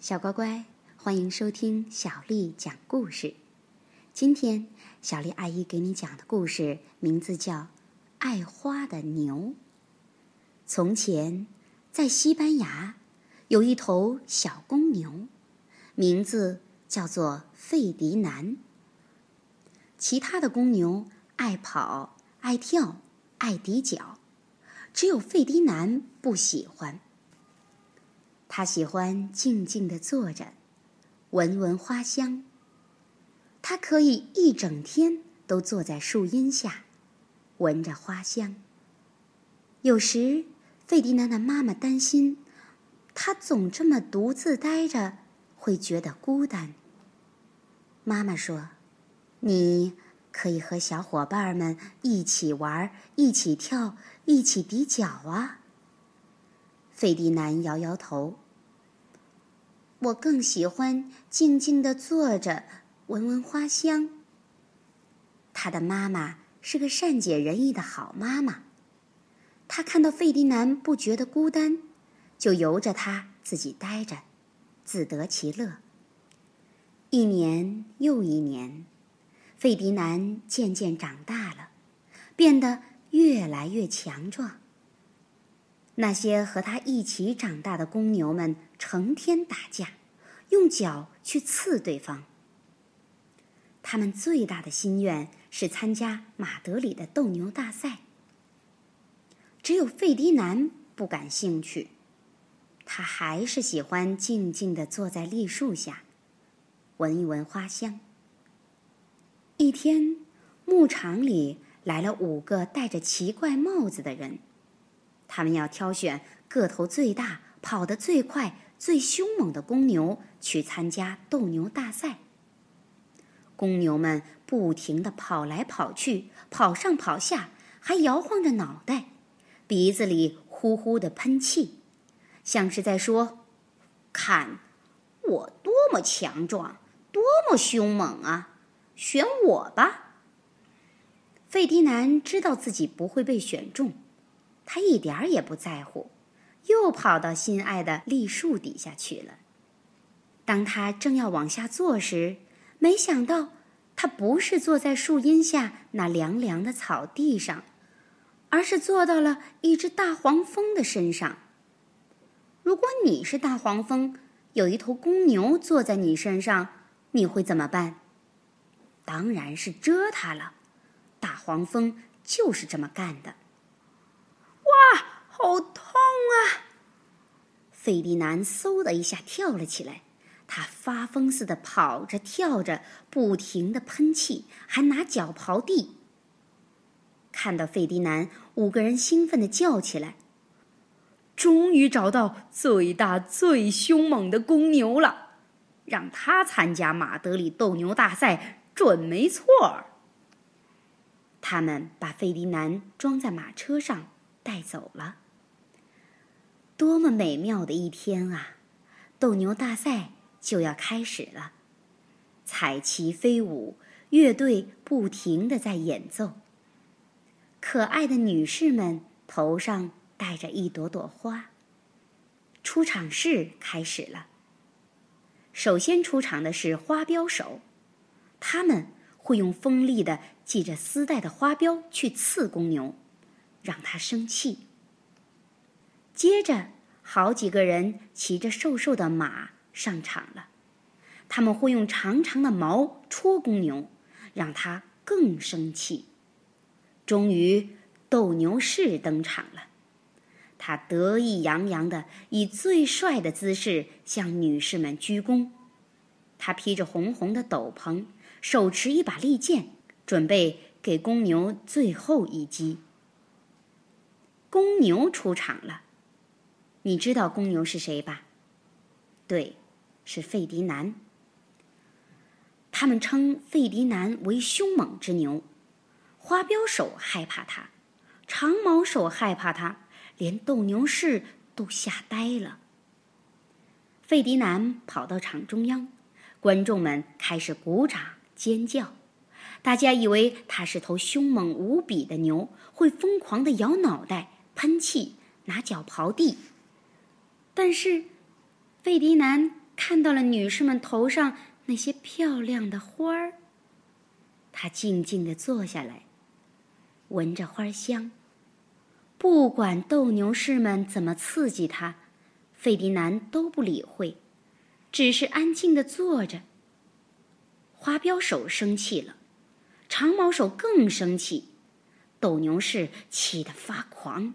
[0.00, 0.64] 小乖乖，
[0.96, 3.34] 欢迎收听小丽讲故事。
[4.14, 4.68] 今天，
[5.02, 7.54] 小丽阿姨给你讲的故事名字叫
[8.18, 9.34] 《爱花的牛》。
[10.68, 11.48] 从前，
[11.90, 12.94] 在西班牙，
[13.48, 15.26] 有一头小公牛，
[15.96, 18.56] 名字叫做费迪南。
[19.98, 22.98] 其他的公牛爱跑、爱跳、
[23.38, 24.16] 爱抵脚，
[24.94, 27.00] 只有费迪南不喜欢。
[28.48, 30.54] 他喜欢静静地坐着，
[31.30, 32.42] 闻闻花香。
[33.60, 36.84] 他可以一整天都坐在树荫下，
[37.58, 38.56] 闻着花香。
[39.82, 40.46] 有时，
[40.86, 42.38] 费迪南的妈妈担心，
[43.14, 45.18] 他总这么独自待着，
[45.56, 46.72] 会觉得孤单。
[48.04, 48.70] 妈妈说
[49.40, 49.92] ：“你
[50.32, 55.57] 可以和小伙伴们一起玩，一起跳，一起抵脚啊。”
[56.98, 58.34] 费迪南摇摇头。
[60.00, 62.64] 我更喜欢静静地坐着，
[63.06, 64.10] 闻闻花香。
[65.54, 68.64] 他的妈妈是个善解人意的好妈妈，
[69.68, 71.78] 她看到费迪南不觉得孤单，
[72.36, 74.22] 就由着他自己待着，
[74.84, 75.74] 自得其乐。
[77.10, 78.84] 一年又一年，
[79.56, 81.68] 费迪南渐渐长大了，
[82.34, 84.58] 变得越来越强壮。
[86.00, 89.94] 那些和他一起长大的公牛们成天打架，
[90.50, 92.24] 用脚去刺对方。
[93.82, 97.98] 他们最大的心愿是参加马德里的斗牛大赛。
[99.60, 101.88] 只有费迪南不感兴趣，
[102.84, 106.04] 他还是喜欢静静地坐在栗树下，
[106.98, 107.98] 闻一闻花香。
[109.56, 110.16] 一天，
[110.64, 114.38] 牧场里来了五个戴着奇怪帽子的人。
[115.28, 122.18] 他们要挑选个头最大、跑得最快、最凶猛的公牛去参加斗牛大赛。
[123.54, 129.06] 公牛们不停地跑来跑去，跑上跑下，还摇晃着脑袋，
[129.66, 131.80] 鼻子里呼呼地喷气，
[132.42, 133.40] 像是在说
[134.12, 134.60] ：“看，
[135.22, 136.78] 我多么强壮，
[137.12, 138.54] 多么凶猛啊！
[138.94, 140.14] 选我吧！”
[141.48, 143.92] 费迪南知道自己不会被选中。
[144.70, 146.10] 他一点儿也不在乎，
[146.66, 149.38] 又跑到心爱的栗树底下去了。
[150.44, 152.36] 当他正要往下坐时，
[152.78, 153.48] 没想到
[153.96, 157.64] 他不是坐在树荫下那凉凉的草地上，
[158.50, 161.38] 而是坐到了一只大黄蜂的身上。
[162.62, 164.18] 如果你是大黄蜂，
[164.52, 166.68] 有一头公牛坐在你身上，
[167.12, 168.00] 你会怎么办？
[169.06, 170.52] 当然是蛰它了。
[171.18, 173.36] 大黄蜂就是这么干的。
[175.40, 176.66] 好痛啊！
[177.88, 180.02] 费迪南嗖的一下跳了起来，
[180.46, 185.96] 他发疯似的跑着跳着，不停的喷气，还拿脚刨地。
[187.32, 190.16] 看到费迪南，五个人兴奋的叫起来
[191.34, 195.30] ：“终于找到最大最凶猛的公牛了，
[195.86, 199.46] 让他参加马德里斗牛大赛准没错。”
[201.40, 204.08] 他们把费迪南装在马车上
[204.42, 205.16] 带走了。
[206.78, 208.54] 多么美妙的一天啊！
[209.18, 211.50] 斗牛大赛就要开始了，
[212.44, 213.76] 彩旗飞舞，
[214.10, 216.34] 乐队不停的在演奏。
[217.60, 221.50] 可爱的女士们头上戴着一朵朵花。
[222.62, 224.28] 出场式开始了。
[225.52, 227.60] 首先出场的是花镖手，
[228.38, 232.94] 他们会用锋利的系着丝带的花镖去刺公牛，
[233.62, 234.67] 让它生气。
[236.18, 236.66] 接着，
[237.00, 240.48] 好几个人骑着瘦瘦的马上场了，
[241.28, 243.88] 他们会用长长的矛戳公牛，
[244.34, 246.06] 让它更生气。
[247.06, 247.68] 终于，
[248.08, 249.68] 斗牛士登场了，
[250.58, 255.50] 他得意洋洋地以最帅的姿势向女士们鞠躬。
[256.36, 258.06] 他披着红红的斗篷，
[258.40, 259.68] 手持一把利剑，
[260.04, 262.78] 准备给公牛最后一击。
[264.50, 265.82] 公牛出场了。
[266.82, 268.22] 你知道公牛是谁吧？
[269.26, 269.56] 对，
[270.04, 270.94] 是费迪南。
[272.70, 275.42] 他们称费迪南为凶猛之牛，
[276.18, 277.70] 花标手害怕他，
[278.26, 279.80] 长矛手害怕他，
[280.16, 282.58] 连斗牛士都吓呆了。
[284.02, 285.88] 费迪南跑到场中央，
[286.40, 288.00] 观众们开始鼓掌
[288.36, 288.94] 尖叫，
[289.60, 295.16] 大家以为他是头凶猛无比的牛，会疯狂地摇脑袋、喷气、
[295.46, 296.38] 拿脚刨地。
[297.60, 298.04] 但是，
[298.84, 303.32] 费迪南看到了女士们头上那些漂亮的花儿。
[304.52, 306.04] 他静静地坐下来，
[307.08, 308.12] 闻着花香。
[309.18, 311.96] 不管斗牛士们怎么刺激他，
[312.54, 314.16] 费迪南都不理会，
[314.92, 316.42] 只是安静地坐着。
[317.74, 319.16] 花镖手生气了，
[319.88, 321.48] 长毛手更生气，
[322.20, 324.34] 斗牛士气得发狂。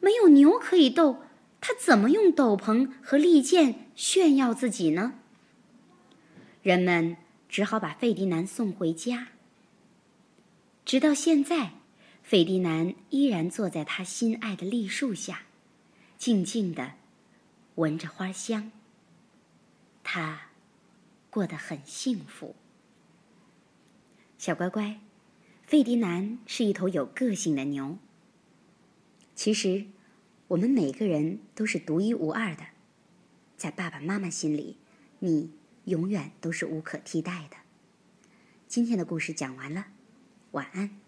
[0.00, 1.22] 没有牛可以斗，
[1.62, 5.14] 他怎么用斗篷和利剑炫耀自己呢？
[6.60, 7.16] 人们
[7.48, 9.28] 只好把费迪南送回家。
[10.84, 11.74] 直到现在，
[12.24, 15.42] 费迪南依然坐在他心爱的栗树下，
[16.18, 16.94] 静静地
[17.76, 18.72] 闻着花香。
[20.02, 20.48] 他
[21.30, 22.56] 过得很幸福。
[24.36, 24.98] 小乖乖，
[25.64, 27.98] 费迪南是一头有个性的牛。
[29.36, 29.86] 其实，
[30.52, 32.62] 我们每个人都是独一无二的，
[33.56, 34.76] 在爸爸妈妈心里，
[35.20, 35.50] 你
[35.84, 37.56] 永远都是无可替代的。
[38.68, 39.86] 今天的故事讲完了。
[40.50, 41.01] 晚安。